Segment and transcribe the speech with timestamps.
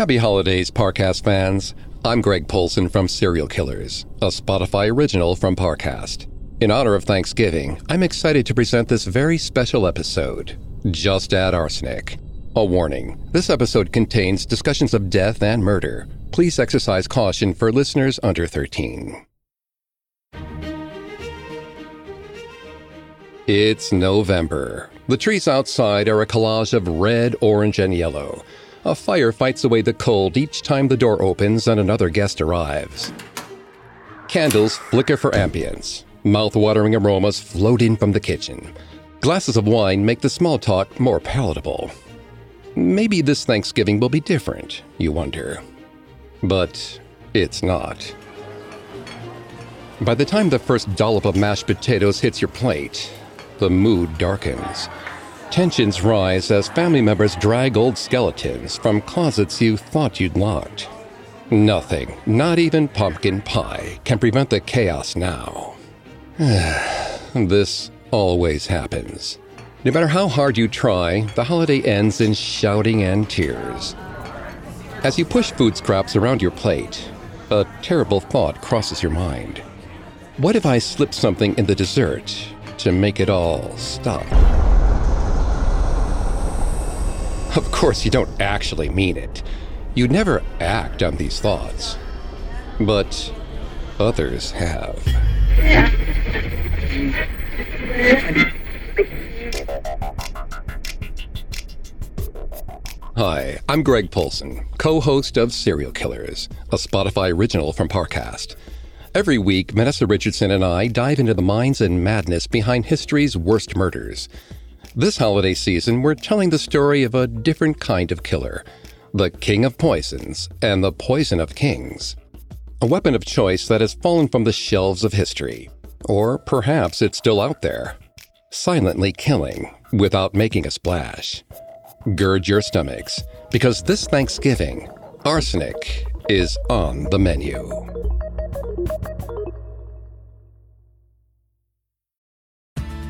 [0.00, 1.74] Happy holidays, Parcast fans.
[2.06, 6.26] I'm Greg Polcyn from Serial Killers, a Spotify original from Parcast.
[6.62, 10.56] In honor of Thanksgiving, I'm excited to present this very special episode
[10.90, 12.16] Just Add Arsenic.
[12.56, 16.08] A warning this episode contains discussions of death and murder.
[16.32, 19.26] Please exercise caution for listeners under 13.
[23.46, 24.88] It's November.
[25.08, 28.42] The trees outside are a collage of red, orange, and yellow.
[28.84, 33.12] A fire fights away the cold each time the door opens and another guest arrives.
[34.26, 36.04] Candles flicker for ambience.
[36.24, 38.72] Mouth-watering aromas float in from the kitchen.
[39.20, 41.90] Glasses of wine make the small talk more palatable.
[42.74, 45.62] Maybe this Thanksgiving will be different, you wonder.
[46.42, 47.00] But
[47.34, 48.14] it's not.
[50.00, 53.12] By the time the first dollop of mashed potatoes hits your plate,
[53.58, 54.88] the mood darkens.
[55.50, 60.88] Tensions rise as family members drag old skeletons from closets you thought you'd locked.
[61.50, 65.74] Nothing, not even pumpkin pie, can prevent the chaos now.
[66.38, 69.38] this always happens.
[69.82, 73.96] No matter how hard you try, the holiday ends in shouting and tears.
[75.02, 77.10] As you push food scraps around your plate,
[77.50, 79.58] a terrible thought crosses your mind.
[80.36, 82.32] What if I slip something in the dessert
[82.78, 84.59] to make it all stop?
[87.56, 89.42] Of course, you don't actually mean it.
[89.94, 91.98] You never act on these thoughts.
[92.78, 93.34] But
[93.98, 95.04] others have.
[103.16, 108.54] Hi, I'm Greg Polcyn, co host of Serial Killers, a Spotify original from Parcast.
[109.12, 113.74] Every week, Vanessa Richardson and I dive into the minds and madness behind history's worst
[113.74, 114.28] murders.
[114.96, 118.64] This holiday season, we're telling the story of a different kind of killer
[119.14, 122.16] the King of Poisons and the Poison of Kings.
[122.82, 125.70] A weapon of choice that has fallen from the shelves of history.
[126.06, 127.96] Or perhaps it's still out there,
[128.50, 131.44] silently killing without making a splash.
[132.16, 134.88] Gird your stomachs, because this Thanksgiving,
[135.24, 137.68] arsenic is on the menu.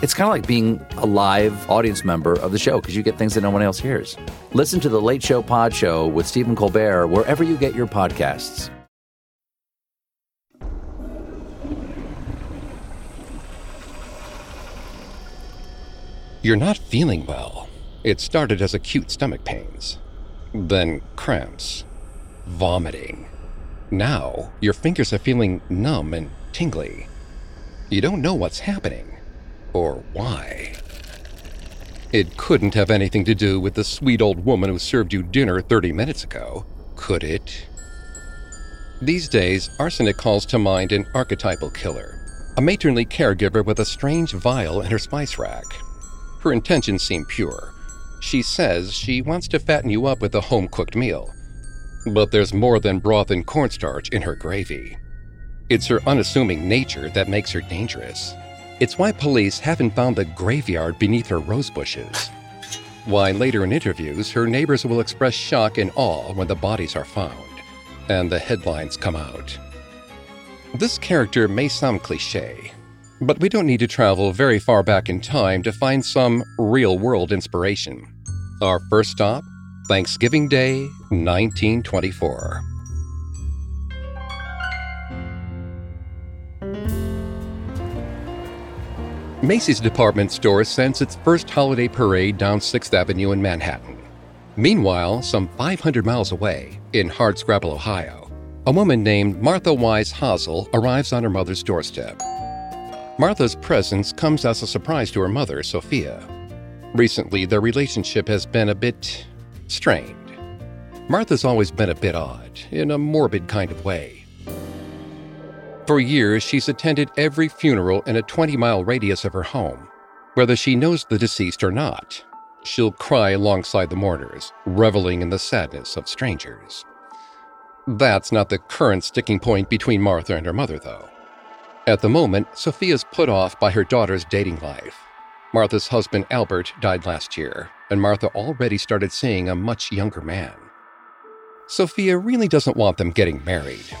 [0.00, 3.18] It's kind of like being a live audience member of the show because you get
[3.18, 4.16] things that no one else hears.
[4.52, 8.70] Listen to The Late Show Pod Show with Stephen Colbert wherever you get your podcasts.
[16.42, 17.68] You're not feeling well.
[18.04, 19.98] It started as acute stomach pains,
[20.54, 21.82] then cramps,
[22.46, 23.28] vomiting.
[23.90, 27.08] Now, your fingers are feeling numb and tingly.
[27.90, 29.17] You don't know what's happening
[29.78, 30.72] or why.
[32.12, 35.60] It couldn't have anything to do with the sweet old woman who served you dinner
[35.60, 36.66] 30 minutes ago,
[36.96, 37.68] could it?
[39.00, 42.18] These days, arsenic calls to mind an archetypal killer,
[42.56, 45.64] a matronly caregiver with a strange vial in her spice rack.
[46.40, 47.72] Her intentions seem pure.
[48.20, 51.32] She says she wants to fatten you up with a home cooked meal.
[52.12, 54.96] But there's more than broth and cornstarch in her gravy.
[55.68, 58.34] It's her unassuming nature that makes her dangerous.
[58.80, 62.28] It's why police haven't found the graveyard beneath her rose bushes.
[63.06, 67.04] Why later in interviews, her neighbors will express shock and awe when the bodies are
[67.04, 67.34] found,
[68.08, 69.58] and the headlines come out.
[70.74, 72.70] This character may sound cliche,
[73.20, 76.98] but we don't need to travel very far back in time to find some real
[76.98, 78.06] world inspiration.
[78.62, 79.42] Our first stop,
[79.88, 82.77] Thanksgiving Day, 1924.
[89.42, 93.96] Macy's department store sends its first holiday parade down 6th Avenue in Manhattan.
[94.56, 98.28] Meanwhile, some 500 miles away, in Hardscrabble, Ohio,
[98.66, 102.20] a woman named Martha Wise Hasel arrives on her mother's doorstep.
[103.20, 106.20] Martha's presence comes as a surprise to her mother, Sophia.
[106.94, 109.24] Recently, their relationship has been a bit
[109.68, 110.16] strained.
[111.08, 114.17] Martha's always been a bit odd, in a morbid kind of way.
[115.88, 119.88] For years, she's attended every funeral in a 20 mile radius of her home,
[120.34, 122.22] whether she knows the deceased or not.
[122.62, 126.84] She'll cry alongside the mourners, reveling in the sadness of strangers.
[127.86, 131.08] That's not the current sticking point between Martha and her mother, though.
[131.86, 134.98] At the moment, Sophia's put off by her daughter's dating life.
[135.54, 140.52] Martha's husband Albert died last year, and Martha already started seeing a much younger man.
[141.66, 143.96] Sophia really doesn't want them getting married,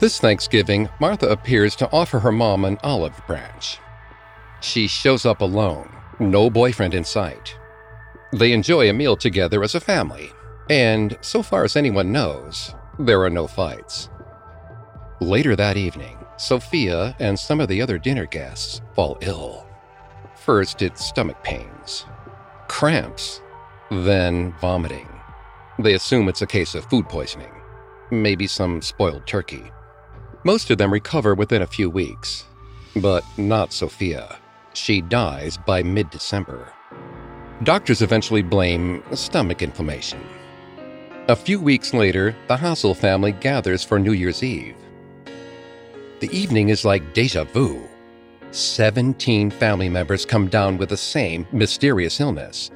[0.00, 3.78] this Thanksgiving, Martha appears to offer her mom an olive branch.
[4.60, 7.56] She shows up alone, no boyfriend in sight.
[8.32, 10.30] They enjoy a meal together as a family,
[10.68, 14.10] and so far as anyone knows, there are no fights.
[15.20, 19.66] Later that evening, Sophia and some of the other dinner guests fall ill.
[20.36, 22.06] First, it's stomach pains,
[22.68, 23.40] cramps,
[23.90, 25.08] then vomiting.
[25.78, 27.52] They assume it's a case of food poisoning,
[28.10, 29.72] maybe some spoiled turkey.
[30.44, 32.44] Most of them recover within a few weeks,
[32.94, 34.38] but not Sophia.
[34.72, 36.72] She dies by mid December.
[37.64, 40.24] Doctors eventually blame stomach inflammation.
[41.26, 44.76] A few weeks later, the Hasel family gathers for New Year's Eve.
[46.20, 47.82] The evening is like deja vu.
[48.52, 52.70] 17 family members come down with the same mysterious illness.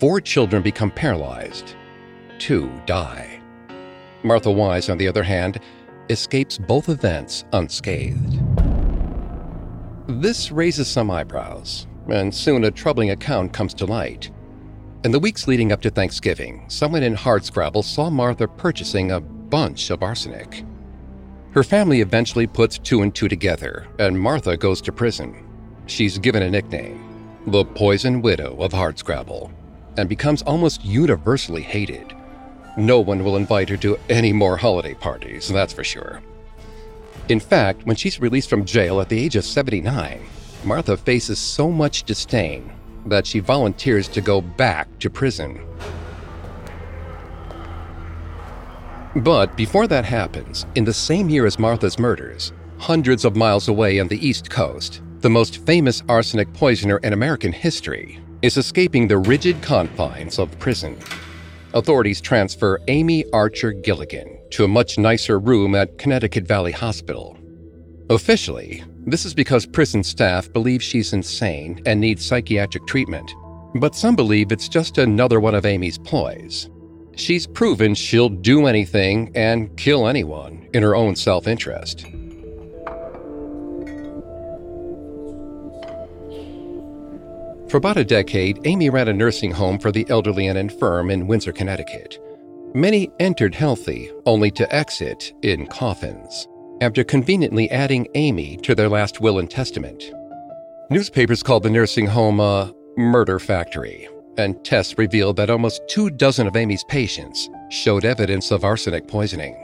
[0.00, 1.74] Four children become paralyzed.
[2.38, 3.40] Two die.
[4.22, 5.60] Martha Wise, on the other hand,
[6.10, 8.40] escapes both events unscathed.
[10.08, 14.30] This raises some eyebrows, and soon a troubling account comes to light.
[15.04, 19.90] In the weeks leading up to Thanksgiving, someone in Hardscrabble saw Martha purchasing a bunch
[19.90, 20.64] of arsenic.
[21.52, 25.46] Her family eventually puts two and two together, and Martha goes to prison.
[25.86, 29.52] She's given a nickname, the Poison Widow of Hardscrabble,
[29.96, 32.15] and becomes almost universally hated.
[32.76, 36.20] No one will invite her to any more holiday parties, that's for sure.
[37.30, 40.20] In fact, when she's released from jail at the age of 79,
[40.62, 42.70] Martha faces so much disdain
[43.06, 45.60] that she volunteers to go back to prison.
[49.16, 53.98] But before that happens, in the same year as Martha's murders, hundreds of miles away
[53.98, 59.16] on the East Coast, the most famous arsenic poisoner in American history is escaping the
[59.16, 60.98] rigid confines of prison
[61.76, 67.36] authorities transfer Amy Archer Gilligan to a much nicer room at Connecticut Valley Hospital.
[68.08, 73.30] Officially, this is because prison staff believe she's insane and needs psychiatric treatment,
[73.74, 76.70] but some believe it's just another one of Amy's ploys.
[77.14, 82.06] She's proven she'll do anything and kill anyone in her own self interest.
[87.68, 91.26] For about a decade, Amy ran a nursing home for the elderly and infirm in
[91.26, 92.20] Windsor, Connecticut.
[92.74, 96.46] Many entered healthy, only to exit in coffins,
[96.80, 100.04] after conveniently adding Amy to their last will and testament.
[100.90, 104.08] Newspapers called the nursing home a murder factory,
[104.38, 109.56] and tests revealed that almost two dozen of Amy's patients showed evidence of arsenic poisoning.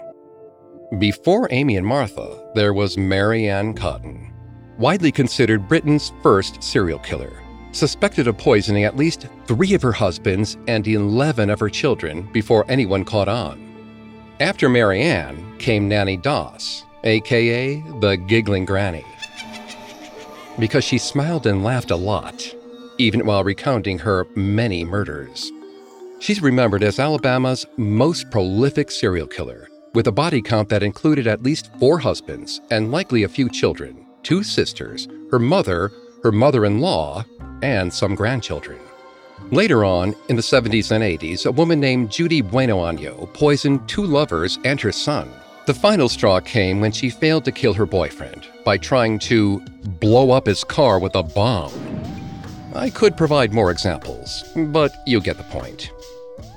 [0.99, 4.35] Before Amy and Martha, there was Mary Ann Cotton,
[4.77, 7.42] widely considered Britain's first serial killer
[7.73, 12.65] suspected of poisoning at least three of her husbands and 11 of her children before
[12.69, 13.61] anyone caught on.
[14.41, 19.05] After Mary Ann came Nanny Doss, aka the Giggling Granny.
[20.59, 22.55] Because she smiled and laughed a lot,
[22.99, 25.51] even while recounting her many murders.
[26.21, 31.43] She's remembered as Alabama's most prolific serial killer, with a body count that included at
[31.43, 35.91] least four husbands and likely a few children, two sisters, her mother,
[36.23, 37.25] her mother in law,
[37.63, 38.79] and some grandchildren.
[39.51, 44.59] Later on, in the 70s and 80s, a woman named Judy Buenoano poisoned two lovers
[44.65, 45.31] and her son.
[45.67, 49.61] The final straw came when she failed to kill her boyfriend by trying to
[50.01, 51.73] blow up his car with a bomb.
[52.75, 55.93] I could provide more examples, but you get the point.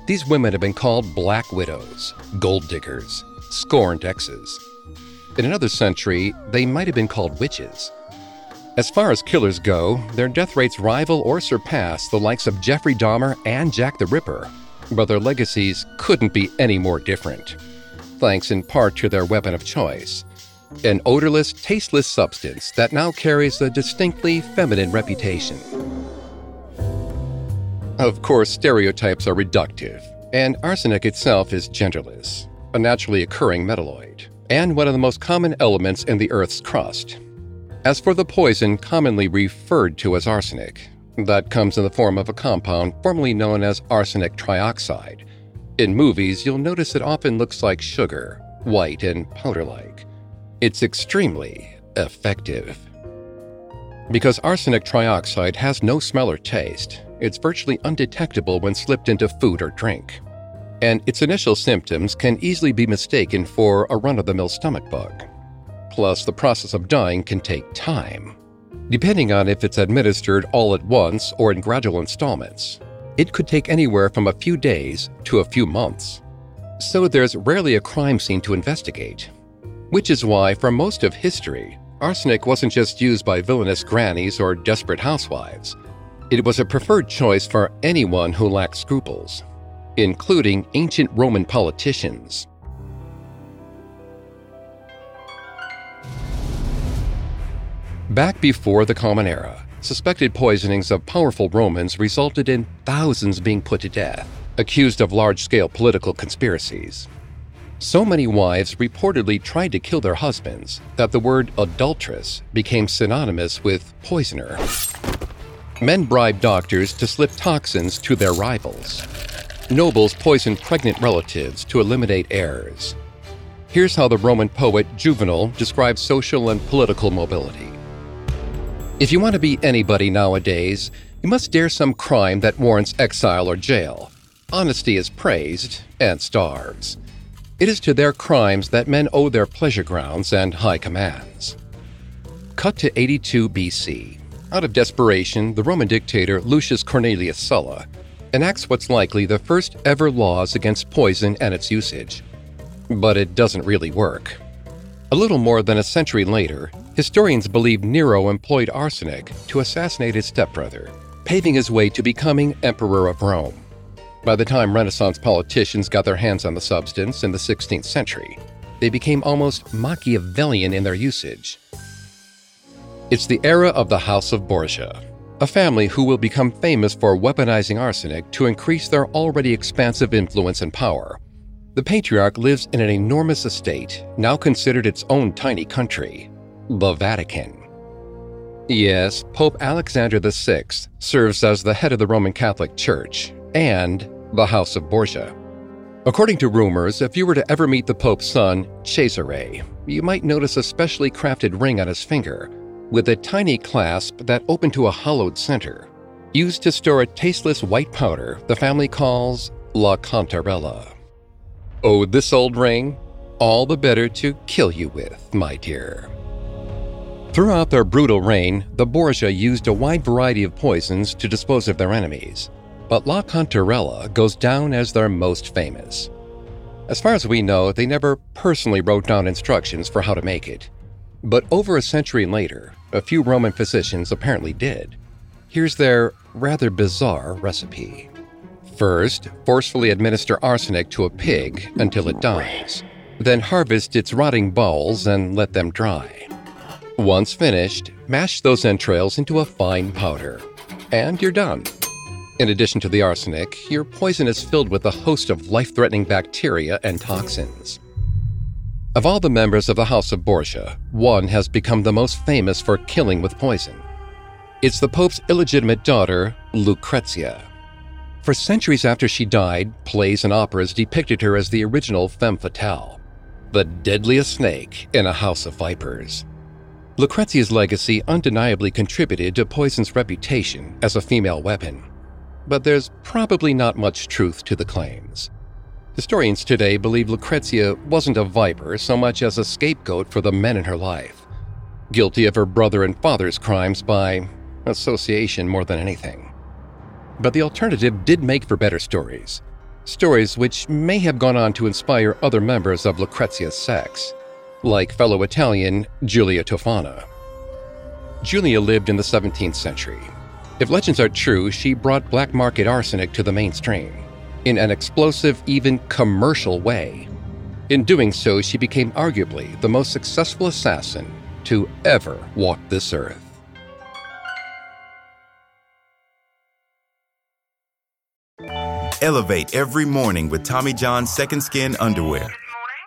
[0.06, 4.58] These women have been called black widows, gold diggers, scorned exes.
[5.36, 7.92] In another century, they might have been called witches.
[8.76, 12.94] As far as killers go, their death rates rival or surpass the likes of Jeffrey
[12.94, 14.50] Dahmer and Jack the Ripper,
[14.92, 17.56] but their legacies couldn't be any more different,
[18.18, 20.24] thanks in part to their weapon of choice
[20.84, 25.58] an odorless, tasteless substance that now carries a distinctly feminine reputation.
[27.98, 30.02] Of course, stereotypes are reductive,
[30.32, 35.54] and arsenic itself is genderless, a naturally occurring metalloid, and one of the most common
[35.60, 37.18] elements in the Earth's crust.
[37.86, 40.88] As for the poison commonly referred to as arsenic,
[41.18, 45.24] that comes in the form of a compound formerly known as arsenic trioxide.
[45.78, 50.04] In movies, you'll notice it often looks like sugar, white and powder like.
[50.60, 52.76] It's extremely effective.
[54.10, 59.62] Because arsenic trioxide has no smell or taste, it's virtually undetectable when slipped into food
[59.62, 60.18] or drink.
[60.82, 64.90] And its initial symptoms can easily be mistaken for a run of the mill stomach
[64.90, 65.22] bug.
[65.96, 68.36] Plus, the process of dying can take time.
[68.90, 72.80] Depending on if it's administered all at once or in gradual installments,
[73.16, 76.20] it could take anywhere from a few days to a few months.
[76.80, 79.30] So there's rarely a crime scene to investigate.
[79.88, 84.54] Which is why, for most of history, arsenic wasn't just used by villainous grannies or
[84.54, 85.76] desperate housewives.
[86.30, 89.44] It was a preferred choice for anyone who lacked scruples,
[89.96, 92.48] including ancient Roman politicians.
[98.10, 103.80] Back before the Common Era, suspected poisonings of powerful Romans resulted in thousands being put
[103.80, 107.08] to death, accused of large scale political conspiracies.
[107.80, 113.64] So many wives reportedly tried to kill their husbands that the word adulteress became synonymous
[113.64, 114.56] with poisoner.
[115.82, 119.04] Men bribed doctors to slip toxins to their rivals.
[119.68, 122.94] Nobles poisoned pregnant relatives to eliminate heirs.
[123.66, 127.75] Here's how the Roman poet Juvenal describes social and political mobility.
[128.98, 130.90] If you want to be anybody nowadays,
[131.22, 134.10] you must dare some crime that warrants exile or jail.
[134.50, 136.96] Honesty is praised and starves.
[137.58, 141.58] It is to their crimes that men owe their pleasure grounds and high commands.
[142.56, 144.18] Cut to 82 BC.
[144.50, 147.86] Out of desperation, the Roman dictator Lucius Cornelius Sulla
[148.32, 152.24] enacts what's likely the first ever laws against poison and its usage.
[152.88, 154.40] But it doesn't really work.
[155.12, 160.24] A little more than a century later, historians believe Nero employed arsenic to assassinate his
[160.24, 160.90] stepbrother,
[161.24, 163.54] paving his way to becoming Emperor of Rome.
[164.24, 168.38] By the time Renaissance politicians got their hands on the substance in the 16th century,
[168.80, 171.58] they became almost Machiavellian in their usage.
[173.10, 175.02] It's the era of the House of Borgia,
[175.42, 180.62] a family who will become famous for weaponizing arsenic to increase their already expansive influence
[180.62, 181.18] and power.
[181.74, 186.30] The patriarch lives in an enormous estate, now considered its own tiny country,
[186.68, 187.62] the Vatican.
[188.68, 190.64] Yes, Pope Alexander VI
[190.98, 195.34] serves as the head of the Roman Catholic Church and the House of Borgia.
[196.04, 200.24] According to rumors, if you were to ever meet the Pope's son, Cesare, you might
[200.24, 202.50] notice a specially crafted ring on his finger
[202.90, 205.88] with a tiny clasp that opened to a hollowed center,
[206.32, 210.92] used to store a tasteless white powder the family calls La Cantarella.
[211.84, 212.96] Oh, this old ring?
[213.38, 216.08] All the better to kill you with, my dear.
[217.36, 221.76] Throughout their brutal reign, the Borgia used a wide variety of poisons to dispose of
[221.76, 222.50] their enemies
[222.88, 226.10] but La Cantarella goes down as their most famous.
[226.88, 230.46] As far as we know, they never personally wrote down instructions for how to make
[230.46, 230.70] it.
[231.24, 234.96] But over a century later, a few Roman physicians apparently did.
[235.48, 238.08] Here's their rather bizarre recipe.
[238.76, 242.84] First, forcefully administer arsenic to a pig until it dies.
[243.18, 246.28] Then harvest its rotting bowels and let them dry.
[246.98, 250.40] Once finished, mash those entrails into a fine powder.
[250.92, 251.62] And you're done.
[252.38, 256.04] In addition to the arsenic, your poison is filled with a host of life threatening
[256.04, 257.80] bacteria and toxins.
[258.94, 262.62] Of all the members of the House of Borgia, one has become the most famous
[262.62, 263.76] for killing with poison.
[264.62, 267.42] It's the Pope's illegitimate daughter, Lucrezia.
[268.22, 273.00] For centuries after she died, plays and operas depicted her as the original femme fatale,
[273.52, 276.24] the deadliest snake in a house of vipers.
[276.98, 281.82] Lucrezia's legacy undeniably contributed to poison's reputation as a female weapon
[282.46, 285.30] but there's probably not much truth to the claims.
[285.94, 290.56] Historians today believe Lucrezia wasn't a viper so much as a scapegoat for the men
[290.56, 291.26] in her life,
[291.92, 294.28] guilty of her brother and father's crimes by
[294.66, 296.32] association more than anything.
[297.20, 299.40] But the alternative did make for better stories,
[299.84, 304.12] stories which may have gone on to inspire other members of Lucrezia's sex,
[304.62, 307.04] like fellow Italian Giulia Tofana.
[308.22, 310.00] Julia lived in the 17th century.
[310.58, 313.92] If legends are true, she brought black market arsenic to the mainstream
[314.46, 317.08] in an explosive, even commercial way.
[317.68, 321.12] In doing so, she became arguably the most successful assassin
[321.44, 323.22] to ever walk this earth.
[329.02, 332.28] Elevate every morning with Tommy John's Second Skin underwear.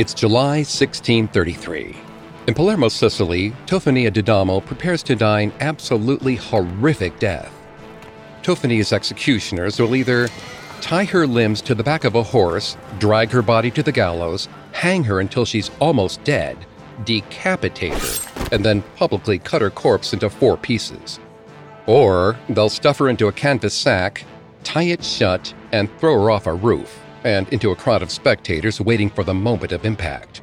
[0.00, 1.94] It's July 1633.
[2.46, 7.52] In Palermo, Sicily, Tofania D'Adamo prepares to die an absolutely horrific death.
[8.42, 10.30] Tofania's executioners will either
[10.80, 14.48] tie her limbs to the back of a horse, drag her body to the gallows,
[14.72, 16.56] hang her until she's almost dead,
[17.04, 21.20] decapitate her, and then publicly cut her corpse into four pieces.
[21.84, 24.24] Or they'll stuff her into a canvas sack,
[24.64, 28.80] tie it shut, and throw her off a roof and into a crowd of spectators
[28.80, 30.42] waiting for the moment of impact.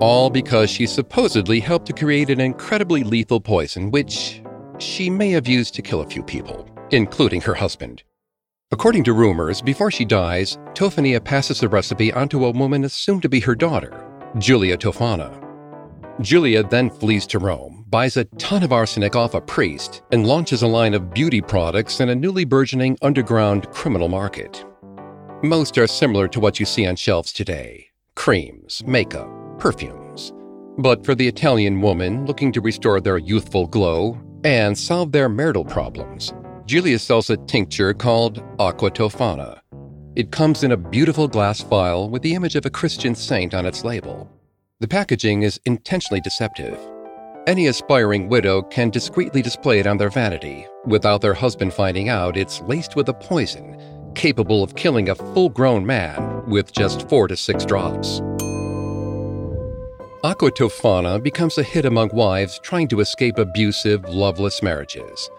[0.00, 4.42] All because she supposedly helped to create an incredibly lethal poison, which
[4.78, 8.02] she may have used to kill a few people, including her husband.
[8.72, 13.28] According to rumors, before she dies, Tofania passes the recipe onto a woman assumed to
[13.28, 13.92] be her daughter,
[14.38, 15.40] Julia Tofana.
[16.20, 20.62] Julia then flees to Rome, buys a ton of arsenic off a priest, and launches
[20.62, 24.64] a line of beauty products in a newly burgeoning underground criminal market.
[25.44, 29.28] Most are similar to what you see on shelves today creams, makeup,
[29.58, 30.32] perfumes.
[30.78, 35.66] But for the Italian woman looking to restore their youthful glow and solve their marital
[35.66, 36.32] problems,
[36.64, 39.60] Julia sells a tincture called Aqua Tofana.
[40.16, 43.66] It comes in a beautiful glass vial with the image of a Christian saint on
[43.66, 44.30] its label.
[44.80, 46.78] The packaging is intentionally deceptive.
[47.46, 52.38] Any aspiring widow can discreetly display it on their vanity without their husband finding out
[52.38, 53.78] it's laced with a poison
[54.14, 58.20] capable of killing a full grown man with just four to six drops.
[60.24, 65.30] Aqua Tofana becomes a hit among wives trying to escape abusive, loveless marriages.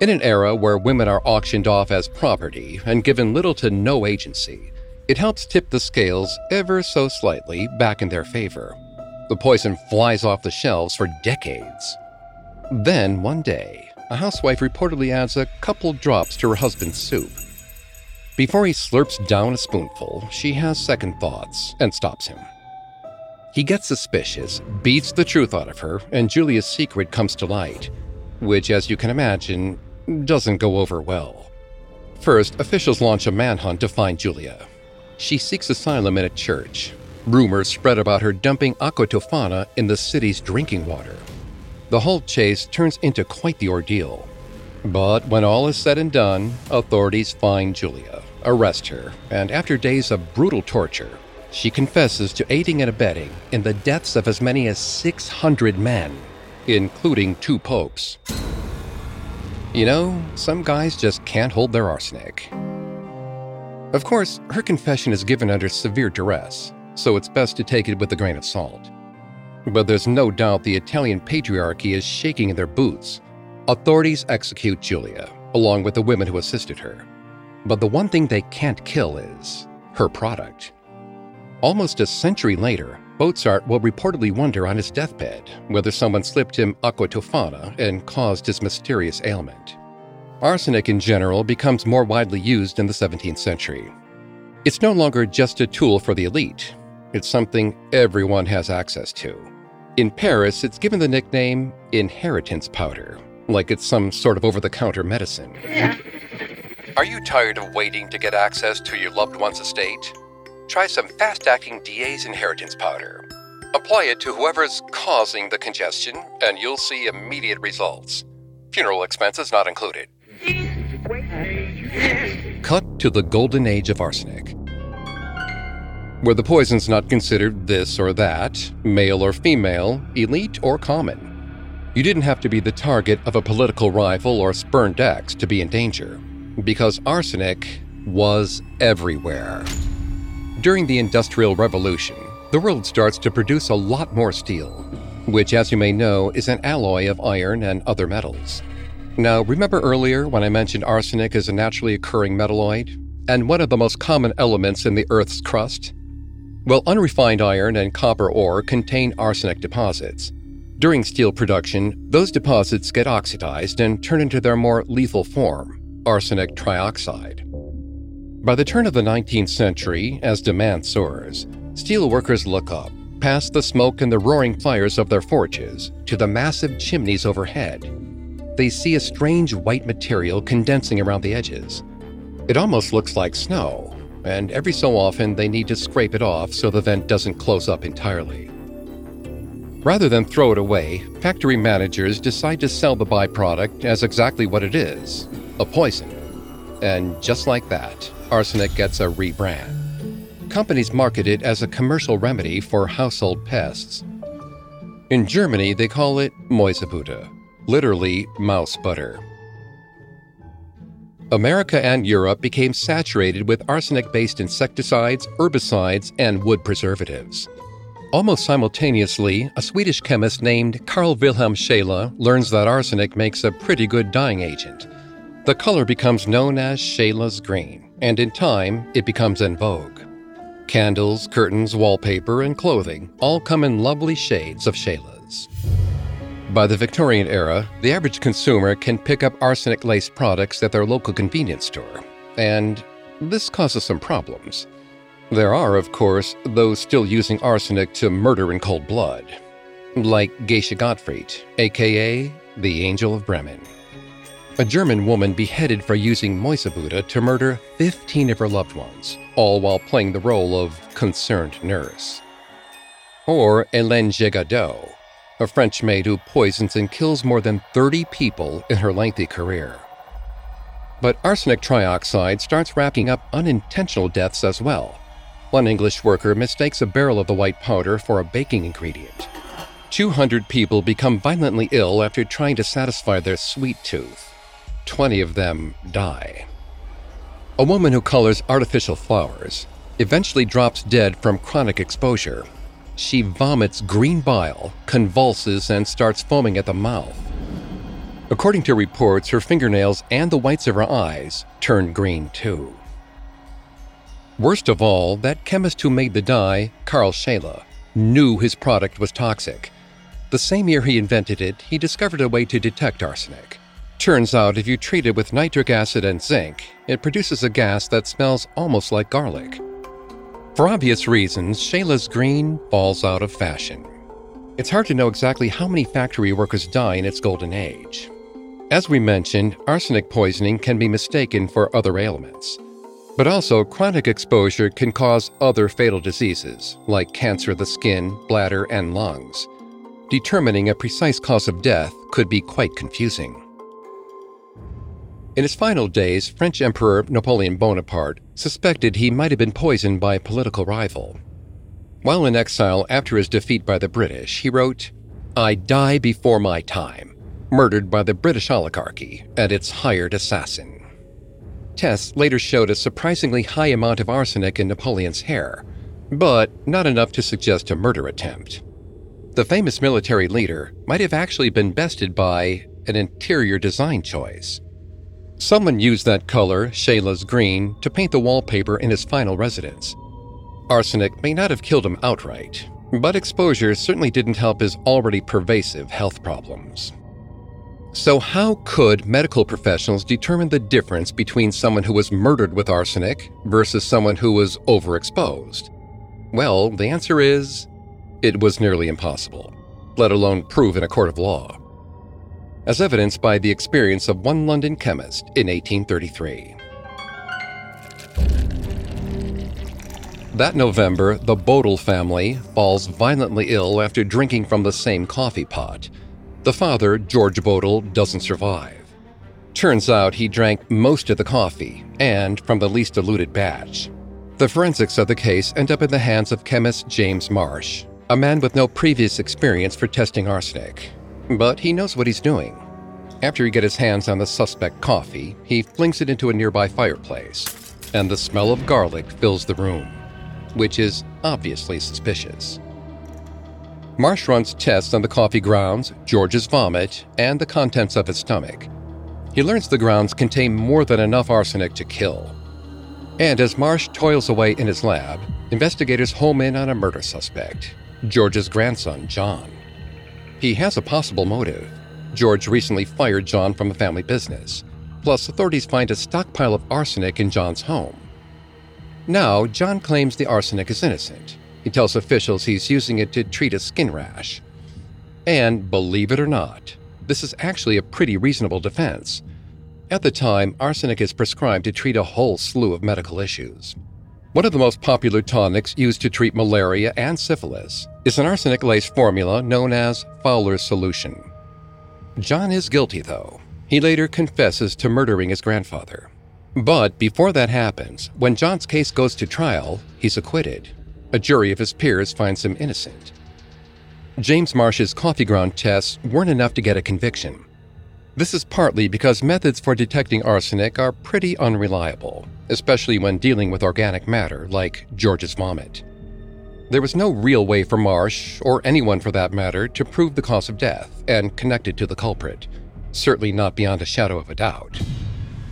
[0.00, 4.04] In an era where women are auctioned off as property and given little to no
[4.04, 4.72] agency,
[5.06, 8.76] it helps tip the scales ever so slightly back in their favor.
[9.28, 11.96] The poison flies off the shelves for decades.
[12.72, 17.30] Then, one day, a housewife reportedly adds a couple drops to her husband's soup.
[18.34, 22.38] Before he slurps down a spoonful, she has second thoughts and stops him.
[23.52, 27.90] He gets suspicious, beats the truth out of her, and Julia's secret comes to light,
[28.40, 29.78] which, as you can imagine,
[30.24, 31.50] doesn't go over well.
[32.20, 34.66] First, officials launch a manhunt to find Julia.
[35.18, 36.94] She seeks asylum in a church.
[37.26, 41.16] Rumors spread about her dumping aqua tofana in the city's drinking water.
[41.90, 44.26] The whole chase turns into quite the ordeal.
[44.84, 50.10] But when all is said and done, authorities find Julia, arrest her, and after days
[50.10, 51.18] of brutal torture,
[51.52, 56.16] she confesses to aiding and abetting in the deaths of as many as 600 men,
[56.66, 58.18] including two popes.
[59.72, 62.50] You know, some guys just can't hold their arsenic.
[63.94, 67.98] Of course, her confession is given under severe duress, so it's best to take it
[67.98, 68.90] with a grain of salt.
[69.68, 73.20] But there's no doubt the Italian patriarchy is shaking in their boots
[73.68, 77.06] Authorities execute Julia, along with the women who assisted her.
[77.64, 80.72] But the one thing they can't kill is her product.
[81.60, 86.74] Almost a century later, Mozart will reportedly wonder on his deathbed whether someone slipped him
[86.82, 89.76] aqua tofana and caused his mysterious ailment.
[90.40, 93.92] Arsenic in general becomes more widely used in the 17th century.
[94.64, 96.74] It's no longer just a tool for the elite,
[97.12, 99.38] it's something everyone has access to.
[99.98, 103.20] In Paris, it's given the nickname inheritance powder
[103.52, 105.54] like it's some sort of over the counter medicine.
[106.96, 110.12] Are you tired of waiting to get access to your loved one's estate?
[110.68, 113.28] Try some fast acting DA's inheritance powder.
[113.74, 118.24] Apply it to whoever's causing the congestion, and you'll see immediate results.
[118.72, 120.08] Funeral expenses not included.
[122.62, 124.54] Cut to the golden age of arsenic,
[126.22, 131.31] where the poison's not considered this or that, male or female, elite or common.
[131.94, 135.46] You didn't have to be the target of a political rival or spurned ex to
[135.46, 136.18] be in danger,
[136.64, 139.62] because arsenic was everywhere.
[140.62, 142.16] During the Industrial Revolution,
[142.50, 144.70] the world starts to produce a lot more steel,
[145.26, 148.62] which, as you may know, is an alloy of iron and other metals.
[149.18, 153.68] Now, remember earlier when I mentioned arsenic is a naturally occurring metalloid and one of
[153.68, 155.92] the most common elements in the Earth's crust?
[156.64, 160.32] Well, unrefined iron and copper ore contain arsenic deposits.
[160.82, 166.56] During steel production, those deposits get oxidized and turn into their more lethal form, arsenic
[166.56, 167.44] trioxide.
[168.44, 172.90] By the turn of the 19th century, as demand soars, steel workers look up,
[173.20, 177.88] past the smoke and the roaring fires of their forges, to the massive chimneys overhead.
[178.56, 181.84] They see a strange white material condensing around the edges.
[182.48, 186.52] It almost looks like snow, and every so often they need to scrape it off
[186.52, 188.51] so the vent doesn't close up entirely.
[189.84, 194.62] Rather than throw it away, factory managers decide to sell the byproduct as exactly what
[194.62, 196.10] it is a poison.
[196.82, 200.50] And just like that, arsenic gets a rebrand.
[200.50, 204.04] Companies market it as a commercial remedy for household pests.
[205.10, 207.28] In Germany, they call it Mäusebutter,
[207.66, 209.18] literally mouse butter.
[211.32, 217.48] America and Europe became saturated with arsenic based insecticides, herbicides, and wood preservatives.
[218.12, 223.86] Almost simultaneously, a Swedish chemist named Carl Wilhelm Scheele learns that arsenic makes a pretty
[223.86, 224.86] good dyeing agent.
[225.46, 230.02] The color becomes known as Scheele's green, and in time, it becomes in vogue.
[230.68, 235.48] Candles, curtains, wallpaper, and clothing all come in lovely shades of Scheele's.
[236.52, 240.84] By the Victorian era, the average consumer can pick up arsenic laced products at their
[240.84, 242.04] local convenience store,
[242.36, 242.84] and
[243.22, 244.66] this causes some problems.
[245.32, 249.24] There are, of course, those still using arsenic to murder in cold blood,
[249.96, 253.62] like Gesche Gottfried, aka the Angel of Bremen.
[254.58, 259.62] A German woman beheaded for using Mäusebutter to murder 15 of her loved ones, all
[259.62, 262.20] while playing the role of concerned nurse.
[263.26, 264.92] Or Hélène Jégado,
[265.40, 269.80] a French maid who poisons and kills more than 30 people in her lengthy career.
[271.00, 274.98] But arsenic trioxide starts racking up unintentional deaths as well.
[275.52, 279.28] One English worker mistakes a barrel of the white powder for a baking ingredient.
[279.90, 284.32] 200 people become violently ill after trying to satisfy their sweet tooth.
[284.86, 286.46] 20 of them die.
[287.58, 289.66] A woman who colors artificial flowers
[289.98, 292.46] eventually drops dead from chronic exposure
[292.96, 297.18] she vomits green bile, convulses, and starts foaming at the mouth.
[298.30, 302.74] According to reports, her fingernails and the whites of her eyes turn green too.
[304.42, 307.62] Worst of all, that chemist who made the dye, Carl Scheele,
[307.94, 309.70] knew his product was toxic.
[310.30, 313.58] The same year he invented it, he discovered a way to detect arsenic.
[313.98, 317.86] Turns out, if you treat it with nitric acid and zinc, it produces a gas
[317.86, 319.60] that smells almost like garlic.
[320.56, 323.86] For obvious reasons, Scheele's green falls out of fashion.
[324.58, 328.10] It's hard to know exactly how many factory workers die in its golden age.
[328.72, 332.58] As we mentioned, arsenic poisoning can be mistaken for other ailments.
[333.16, 338.64] But also, chronic exposure can cause other fatal diseases, like cancer of the skin, bladder,
[338.64, 339.48] and lungs.
[340.08, 343.38] Determining a precise cause of death could be quite confusing.
[345.36, 350.16] In his final days, French Emperor Napoleon Bonaparte suspected he might have been poisoned by
[350.16, 351.18] a political rival.
[352.02, 354.90] While in exile after his defeat by the British, he wrote,
[355.36, 357.16] I die before my time,
[357.50, 360.81] murdered by the British oligarchy and its hired assassin.
[361.76, 365.64] Tests later showed a surprisingly high amount of arsenic in Napoleon's hair,
[366.10, 368.62] but not enough to suggest a murder attempt.
[369.34, 374.60] The famous military leader might have actually been bested by an interior design choice.
[375.38, 379.96] Someone used that color, Scheele's green, to paint the wallpaper in his final residence.
[380.68, 382.68] Arsenic may not have killed him outright,
[383.00, 386.92] but exposure certainly didn't help his already pervasive health problems.
[387.94, 393.30] So, how could medical professionals determine the difference between someone who was murdered with arsenic
[393.44, 395.70] versus someone who was overexposed?
[396.32, 397.66] Well, the answer is
[398.22, 399.52] it was nearly impossible,
[399.96, 401.58] let alone prove in a court of law
[402.66, 406.56] as evidenced by the experience of one London chemist in 1833.
[410.34, 415.90] That November, the Bodle family falls violently ill after drinking from the same coffee pot.
[416.44, 418.82] The father, George Bodle, doesn't survive.
[419.54, 423.90] Turns out he drank most of the coffee, and from the least diluted batch.
[424.38, 428.16] The forensics of the case end up in the hands of chemist James Marsh, a
[428.16, 430.90] man with no previous experience for testing arsenic.
[431.30, 432.58] But he knows what he's doing.
[433.22, 436.66] After he gets his hands on the suspect coffee, he flings it into a nearby
[436.66, 439.86] fireplace, and the smell of garlic fills the room,
[440.54, 442.58] which is obviously suspicious.
[443.98, 448.68] Marsh runs tests on the coffee grounds, George's vomit, and the contents of his stomach.
[449.34, 452.34] He learns the grounds contain more than enough arsenic to kill.
[453.18, 457.74] And as Marsh toils away in his lab, investigators home in on a murder suspect,
[458.08, 459.50] George's grandson, John.
[460.40, 461.70] He has a possible motive.
[462.14, 464.64] George recently fired John from a family business.
[465.02, 467.96] Plus, authorities find a stockpile of arsenic in John's home.
[469.06, 471.36] Now, John claims the arsenic is innocent.
[471.62, 474.42] He tells officials he's using it to treat a skin rash.
[475.26, 479.22] And believe it or not, this is actually a pretty reasonable defense.
[479.90, 483.76] At the time, arsenic is prescribed to treat a whole slew of medical issues.
[484.32, 488.62] One of the most popular tonics used to treat malaria and syphilis is an arsenic
[488.62, 491.22] laced formula known as Fowler's solution.
[492.18, 493.40] John is guilty, though.
[493.66, 496.10] He later confesses to murdering his grandfather.
[496.54, 500.68] But before that happens, when John's case goes to trial, he's acquitted.
[501.12, 503.12] A jury of his peers finds him innocent.
[504.18, 507.44] James Marsh's coffee ground tests weren't enough to get a conviction.
[508.16, 513.62] This is partly because methods for detecting arsenic are pretty unreliable, especially when dealing with
[513.62, 515.82] organic matter like George's vomit.
[516.70, 520.22] There was no real way for Marsh, or anyone for that matter, to prove the
[520.22, 522.48] cause of death and connect it to the culprit,
[522.92, 524.80] certainly not beyond a shadow of a doubt.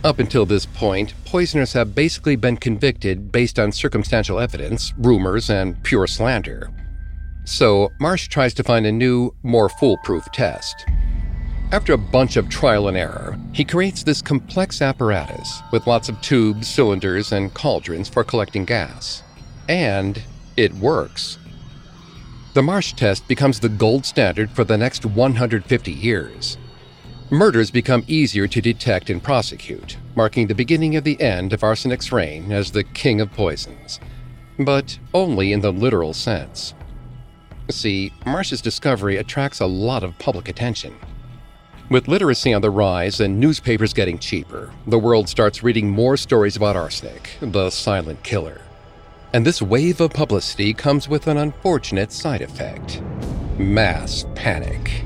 [0.03, 5.81] Up until this point, poisoners have basically been convicted based on circumstantial evidence, rumors, and
[5.83, 6.71] pure slander.
[7.45, 10.87] So, Marsh tries to find a new, more foolproof test.
[11.71, 16.19] After a bunch of trial and error, he creates this complex apparatus with lots of
[16.21, 19.21] tubes, cylinders, and cauldrons for collecting gas.
[19.69, 20.21] And
[20.57, 21.37] it works.
[22.55, 26.57] The Marsh test becomes the gold standard for the next 150 years.
[27.33, 32.11] Murders become easier to detect and prosecute, marking the beginning of the end of arsenic's
[32.11, 34.01] reign as the king of poisons.
[34.59, 36.73] But only in the literal sense.
[37.69, 40.93] See, Marsh's discovery attracts a lot of public attention.
[41.89, 46.57] With literacy on the rise and newspapers getting cheaper, the world starts reading more stories
[46.57, 48.59] about arsenic, the silent killer.
[49.31, 53.01] And this wave of publicity comes with an unfortunate side effect
[53.57, 55.05] mass panic.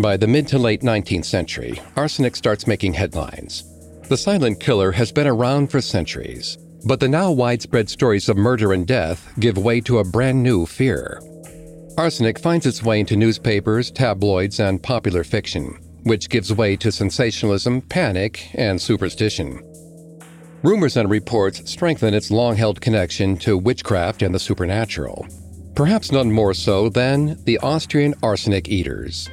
[0.00, 3.64] By the mid to late 19th century, arsenic starts making headlines.
[4.08, 8.72] The silent killer has been around for centuries, but the now widespread stories of murder
[8.72, 11.20] and death give way to a brand new fear.
[11.98, 17.82] Arsenic finds its way into newspapers, tabloids, and popular fiction, which gives way to sensationalism,
[17.82, 19.62] panic, and superstition.
[20.62, 25.26] Rumors and reports strengthen its long held connection to witchcraft and the supernatural.
[25.74, 29.28] Perhaps none more so than the Austrian arsenic eaters.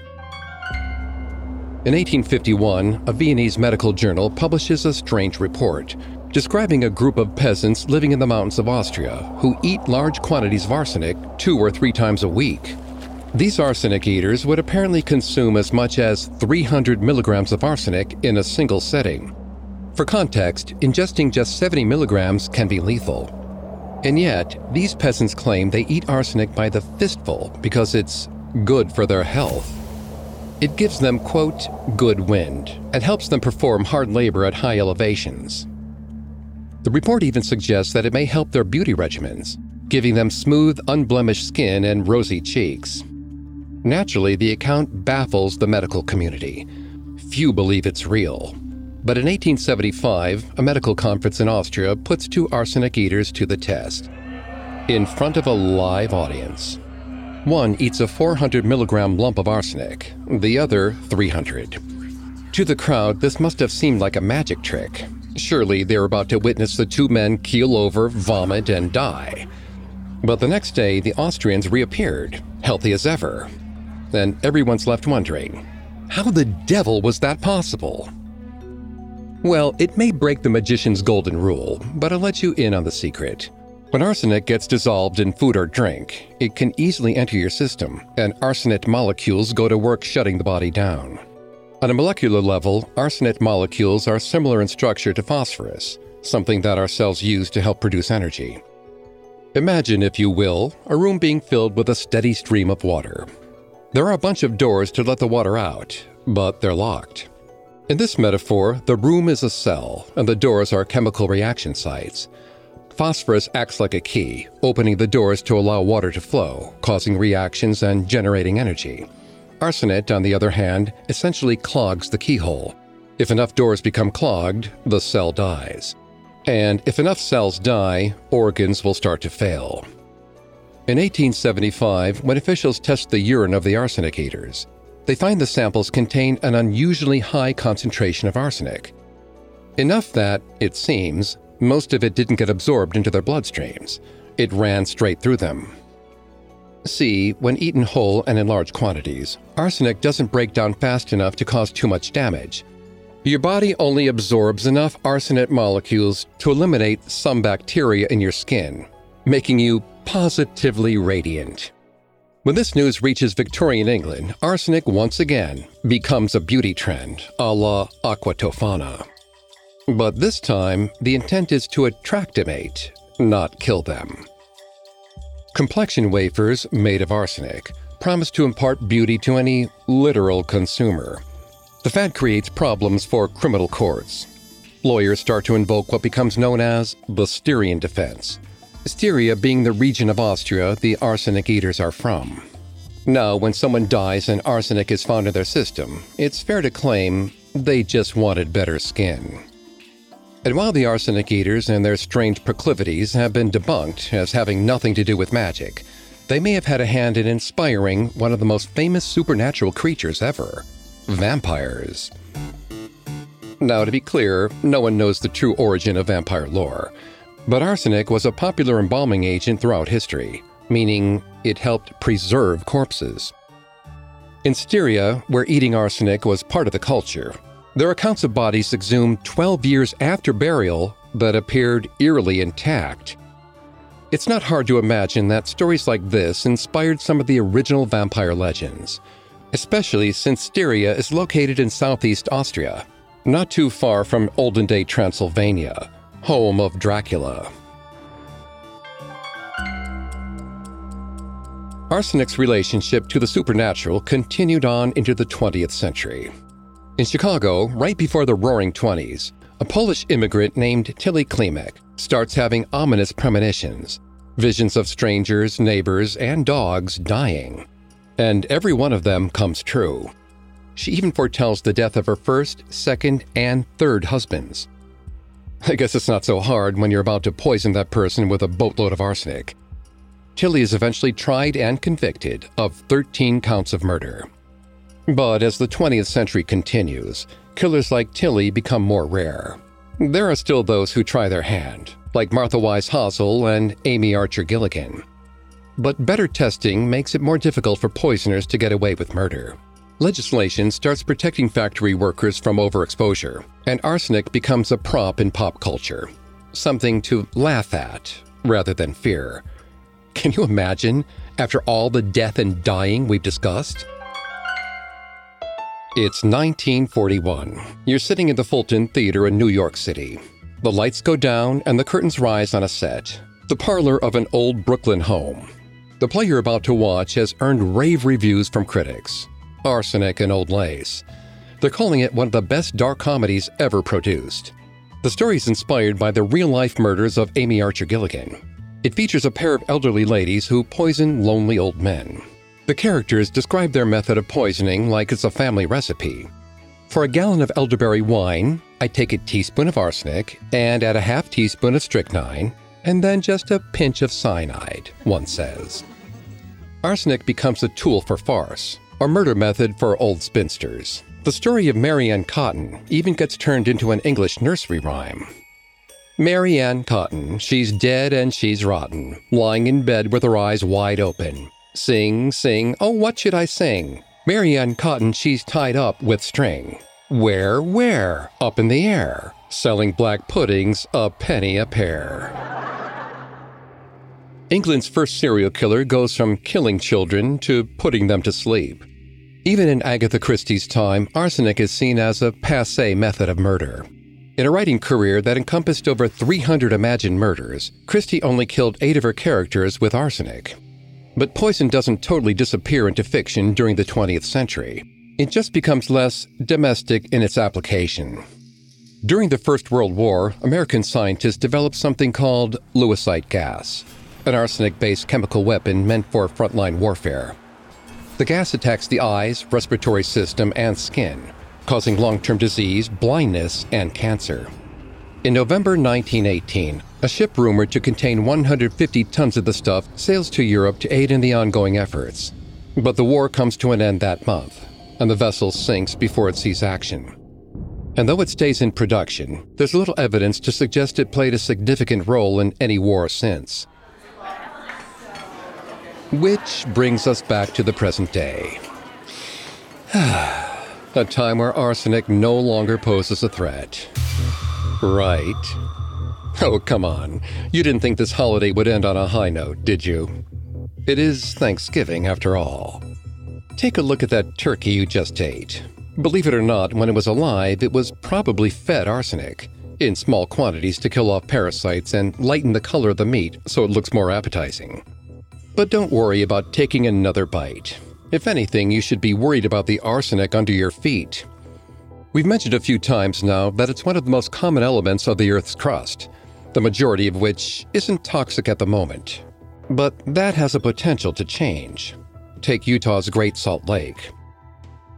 [1.87, 5.95] In 1851, a Viennese medical journal publishes a strange report
[6.33, 10.65] describing a group of peasants living in the mountains of Austria who eat large quantities
[10.65, 12.75] of arsenic two or three times a week.
[13.33, 18.43] These arsenic eaters would apparently consume as much as 300 milligrams of arsenic in a
[18.43, 19.33] single setting.
[19.95, 23.31] For context, ingesting just 70 milligrams can be lethal.
[24.03, 28.27] And yet, these peasants claim they eat arsenic by the fistful because it's
[28.65, 29.86] good for their health.
[30.59, 35.67] It gives them, quote, good wind and helps them perform hard labor at high elevations.
[36.81, 41.47] The report even suggests that it may help their beauty regimens, giving them smooth, unblemished
[41.47, 43.03] skin and rosy cheeks.
[43.83, 46.67] Naturally, the account baffles the medical community.
[47.29, 48.55] Few believe it's real.
[49.03, 54.09] But in 1875, a medical conference in Austria puts two arsenic eaters to the test.
[54.87, 56.79] In front of a live audience.
[57.47, 61.77] One eats a 400 milligram lump of arsenic, the other 300.
[62.51, 65.05] To the crowd, this must have seemed like a magic trick.
[65.37, 69.47] Surely they were about to witness the two men keel over, vomit, and die.
[70.25, 73.47] But the next day, the Austrians reappeared, healthy as ever.
[74.11, 75.65] Then everyone's left wondering
[76.09, 78.09] how the devil was that possible?
[79.43, 82.91] Well, it may break the magician's golden rule, but I'll let you in on the
[82.91, 83.51] secret.
[83.91, 88.33] When arsenic gets dissolved in food or drink, it can easily enter your system, and
[88.41, 91.17] arsenic molecules go to work shutting the body down.
[91.81, 96.89] On a molecular level, arsenic molecules are similar in structure to phosphorus, something that our
[96.89, 98.61] cells use to help produce energy.
[99.55, 103.25] Imagine, if you will, a room being filled with a steady stream of water.
[103.93, 107.29] There are a bunch of doors to let the water out, but they're locked.
[107.87, 112.27] In this metaphor, the room is a cell, and the doors are chemical reaction sites.
[112.97, 117.83] Phosphorus acts like a key, opening the doors to allow water to flow, causing reactions
[117.83, 119.07] and generating energy.
[119.61, 122.75] Arsenic, on the other hand, essentially clogs the keyhole.
[123.19, 125.95] If enough doors become clogged, the cell dies.
[126.47, 129.85] And if enough cells die, organs will start to fail.
[130.87, 134.65] In 1875, when officials test the urine of the arsenic eaters,
[135.05, 138.95] they find the samples contain an unusually high concentration of arsenic.
[139.77, 143.99] Enough that, it seems, most of it didn't get absorbed into their bloodstreams.
[144.37, 145.71] It ran straight through them.
[146.85, 151.45] See, when eaten whole and in large quantities, arsenic doesn't break down fast enough to
[151.45, 152.63] cause too much damage,
[153.27, 158.87] your body only absorbs enough arsenic molecules to eliminate some bacteria in your skin,
[159.25, 161.71] making you positively radiant.
[162.43, 167.89] When this news reaches Victorian England, arsenic once again becomes a beauty trend, a la
[168.01, 169.05] aqua tofana.
[169.87, 174.25] But this time, the intent is to attract a mate, not kill them.
[175.55, 181.21] Complexion wafers made of arsenic promise to impart beauty to any literal consumer,
[181.83, 184.27] the fad creates problems for criminal courts.
[184.83, 188.39] Lawyers start to invoke what becomes known as the Styrian defense,
[188.85, 192.41] Styria being the region of Austria the arsenic eaters are from.
[193.05, 197.31] Now, when someone dies and arsenic is found in their system, it's fair to claim
[197.53, 199.39] they just wanted better skin.
[200.47, 204.93] And while the arsenic eaters and their strange proclivities have been debunked as having nothing
[204.93, 205.83] to do with magic,
[206.29, 210.21] they may have had a hand in inspiring one of the most famous supernatural creatures
[210.21, 210.63] ever
[211.07, 212.11] vampires.
[213.59, 216.93] Now, to be clear, no one knows the true origin of vampire lore,
[217.45, 223.33] but arsenic was a popular embalming agent throughout history, meaning it helped preserve corpses.
[224.45, 227.35] In Styria, where eating arsenic was part of the culture,
[227.77, 233.17] there are accounts of bodies exhumed 12 years after burial that appeared eerily intact.
[234.11, 238.33] It's not hard to imagine that stories like this inspired some of the original vampire
[238.33, 238.99] legends
[239.53, 242.85] especially since Styria is located in southeast Austria,
[243.25, 247.51] not too far from olden day Transylvania, home of Dracula.
[251.89, 256.31] Arsenic's relationship to the supernatural continued on into the 20th century.
[256.97, 262.65] In Chicago, right before the Roaring Twenties, a Polish immigrant named Tilly Klimek starts having
[262.73, 263.99] ominous premonitions,
[264.37, 267.67] visions of strangers, neighbors, and dogs dying
[268.17, 270.09] and every one of them comes true.
[270.75, 274.67] She even foretells the death of her first, second, and third husbands.
[275.67, 278.47] I guess it's not so hard when you're about to poison that person with a
[278.47, 279.55] boatload of arsenic.
[280.35, 284.29] Tilly is eventually tried and convicted of 13 counts of murder.
[285.07, 289.57] But as the 20th century continues, killers like Tilly become more rare.
[289.99, 294.43] There are still those who try their hand, like Martha Wise Hasel and Amy Archer
[294.43, 295.03] Gilligan.
[295.77, 299.55] But better testing makes it more difficult for poisoners to get away with murder.
[299.99, 306.09] Legislation starts protecting factory workers from overexposure, and arsenic becomes a prop in pop culture.
[306.51, 308.13] Something to laugh at
[308.43, 309.43] rather than fear.
[310.13, 311.05] Can you imagine,
[311.37, 313.85] after all the death and dying we've discussed?
[315.99, 317.59] It's 1941.
[317.87, 320.19] You're sitting in the Fulton Theater in New York City.
[320.61, 323.19] The lights go down and the curtains rise on a set.
[323.49, 325.49] The parlor of an old Brooklyn home.
[325.97, 329.27] The play you're about to watch has earned rave reviews from critics.
[329.65, 331.03] Arsenic and Old Lace.
[331.61, 334.53] They're calling it one of the best dark comedies ever produced.
[335.01, 338.39] The story is inspired by the real life murders of Amy Archer Gilligan.
[338.83, 342.21] It features a pair of elderly ladies who poison lonely old men.
[342.67, 346.27] The characters describe their method of poisoning like it's a family recipe.
[346.89, 351.01] For a gallon of elderberry wine, I take a teaspoon of arsenic and add a
[351.01, 352.53] half teaspoon of strychnine,
[352.83, 355.85] and then just a pinch of cyanide, one says.
[356.83, 361.03] Arsenic becomes a tool for farce, a murder method for old spinsters.
[361.23, 365.25] The story of Mary Ann Cotton even gets turned into an English nursery rhyme.
[366.17, 370.99] Mary Ann Cotton, she's dead and she's rotten, lying in bed with her eyes wide
[370.99, 371.49] open.
[371.77, 374.03] Sing, sing, oh, what should I sing?
[374.25, 376.79] Mary Ann Cotton, she's tied up with string.
[377.09, 378.31] Where, where?
[378.41, 382.33] Up in the air, selling black puddings a penny a pair.
[384.49, 388.83] England's first serial killer goes from killing children to putting them to sleep.
[389.45, 393.85] Even in Agatha Christie's time, arsenic is seen as a passe method of murder.
[394.35, 399.03] In a writing career that encompassed over 300 imagined murders, Christie only killed eight of
[399.03, 400.55] her characters with arsenic.
[401.17, 404.83] But poison doesn't totally disappear into fiction during the 20th century.
[405.17, 408.23] It just becomes less domestic in its application.
[409.03, 413.83] During the First World War, American scientists developed something called Lewisite gas,
[414.27, 417.35] an arsenic based chemical weapon meant for frontline warfare.
[418.19, 421.33] The gas attacks the eyes, respiratory system, and skin,
[421.65, 424.51] causing long term disease, blindness, and cancer.
[425.23, 430.43] In November 1918, a ship rumored to contain 150 tons of the stuff sails to
[430.43, 432.33] Europe to aid in the ongoing efforts.
[432.75, 434.65] But the war comes to an end that month,
[434.99, 437.15] and the vessel sinks before it sees action.
[437.97, 442.07] And though it stays in production, there's little evidence to suggest it played a significant
[442.07, 443.65] role in any war since.
[446.11, 448.59] Which brings us back to the present day.
[449.93, 453.87] a time where arsenic no longer poses a threat.
[454.81, 455.33] Right.
[456.39, 457.21] Oh, come on.
[457.51, 460.23] You didn't think this holiday would end on a high note, did you?
[460.85, 462.83] It is Thanksgiving, after all.
[463.55, 465.63] Take a look at that turkey you just ate.
[465.99, 470.27] Believe it or not, when it was alive, it was probably fed arsenic in small
[470.27, 473.93] quantities to kill off parasites and lighten the color of the meat so it looks
[473.93, 474.83] more appetizing.
[475.55, 477.79] But don't worry about taking another bite.
[478.11, 481.25] If anything, you should be worried about the arsenic under your feet.
[482.13, 485.17] We've mentioned a few times now that it's one of the most common elements of
[485.17, 486.09] the Earth's crust,
[486.53, 489.23] the majority of which isn't toxic at the moment.
[489.69, 491.95] But that has a potential to change.
[492.41, 494.11] Take Utah's Great Salt Lake.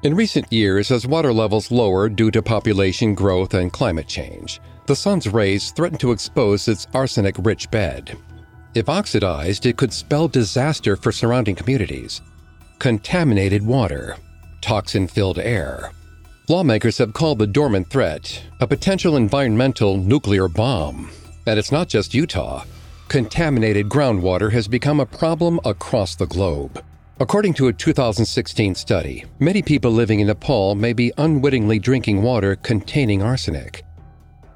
[0.04, 4.96] In recent years, as water levels lower due to population growth and climate change, the
[4.96, 8.18] sun's rays threaten to expose its arsenic rich bed.
[8.76, 12.22] If oxidized, it could spell disaster for surrounding communities.
[12.78, 14.16] Contaminated water,
[14.62, 15.92] toxin filled air.
[16.48, 21.10] Lawmakers have called the dormant threat a potential environmental nuclear bomb.
[21.50, 22.64] And it's not just Utah.
[23.08, 26.84] Contaminated groundwater has become a problem across the globe.
[27.20, 32.56] According to a 2016 study, many people living in Nepal may be unwittingly drinking water
[32.56, 33.84] containing arsenic.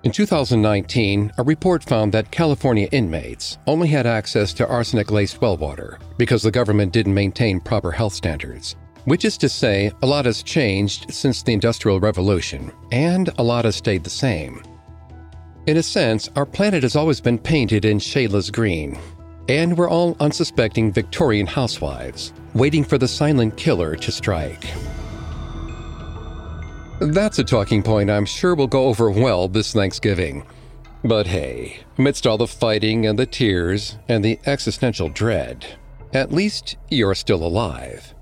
[0.04, 5.58] In 2019, a report found that California inmates only had access to arsenic laced well
[5.58, 8.76] water because the government didn't maintain proper health standards.
[9.06, 13.66] Which is to say, a lot has changed since the Industrial Revolution, and a lot
[13.66, 14.62] has stayed the same.
[15.66, 19.00] In a sense, our planet has always been painted in Scheele's green,
[19.48, 24.74] and we're all unsuspecting Victorian housewives, waiting for the silent killer to strike.
[27.00, 30.46] That's a talking point I'm sure will go over well this Thanksgiving.
[31.02, 35.66] But hey, amidst all the fighting and the tears and the existential dread,
[36.12, 38.14] at least you're still alive.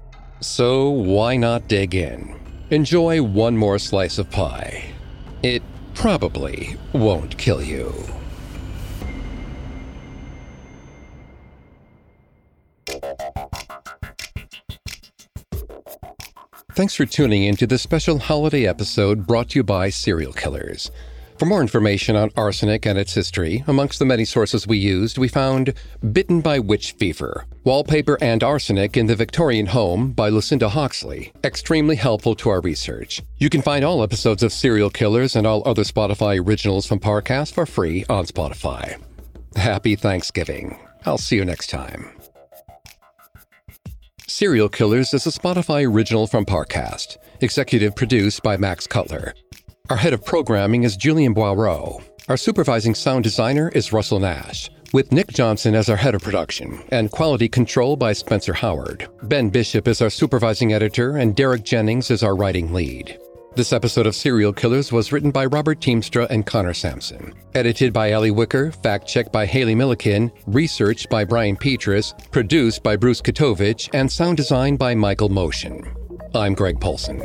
[0.42, 2.40] So why not dig in?
[2.70, 4.84] Enjoy one more slice of pie.
[5.42, 5.64] It
[5.96, 7.94] probably won't kill you.
[16.74, 20.90] Thanks for tuning in to this special holiday episode brought to you by Serial Killers.
[21.42, 25.28] For more information on arsenic and its history, amongst the many sources we used, we
[25.28, 25.74] found
[26.12, 31.34] Bitten by Witch Fever, Wallpaper and Arsenic in the Victorian Home by Lucinda Hawksley.
[31.44, 33.24] extremely helpful to our research.
[33.40, 37.54] You can find all episodes of Serial Killers and all other Spotify originals from Parcast
[37.54, 39.02] for free on Spotify.
[39.56, 40.78] Happy Thanksgiving.
[41.08, 42.12] I'll see you next time.
[44.28, 49.34] Serial Killers is a Spotify original from Parcast, executive produced by Max Cutler.
[49.90, 52.02] Our head of programming is Julian Boireau.
[52.30, 54.70] Our supervising sound designer is Russell Nash.
[54.94, 59.08] with Nick Johnson as our head of production and quality control by Spencer Howard.
[59.24, 63.18] Ben Bishop is our supervising editor, and Derek Jennings is our writing lead.
[63.56, 67.34] This episode of Serial Killers was written by Robert Teamstra and Connor Sampson.
[67.56, 72.96] Edited by Ali Wicker, fact checked by Haley Milliken, researched by Brian Petrus, produced by
[72.98, 75.86] Bruce Katovich, and sound designed by Michael Motion.
[76.36, 77.22] I'm Greg Polcyn.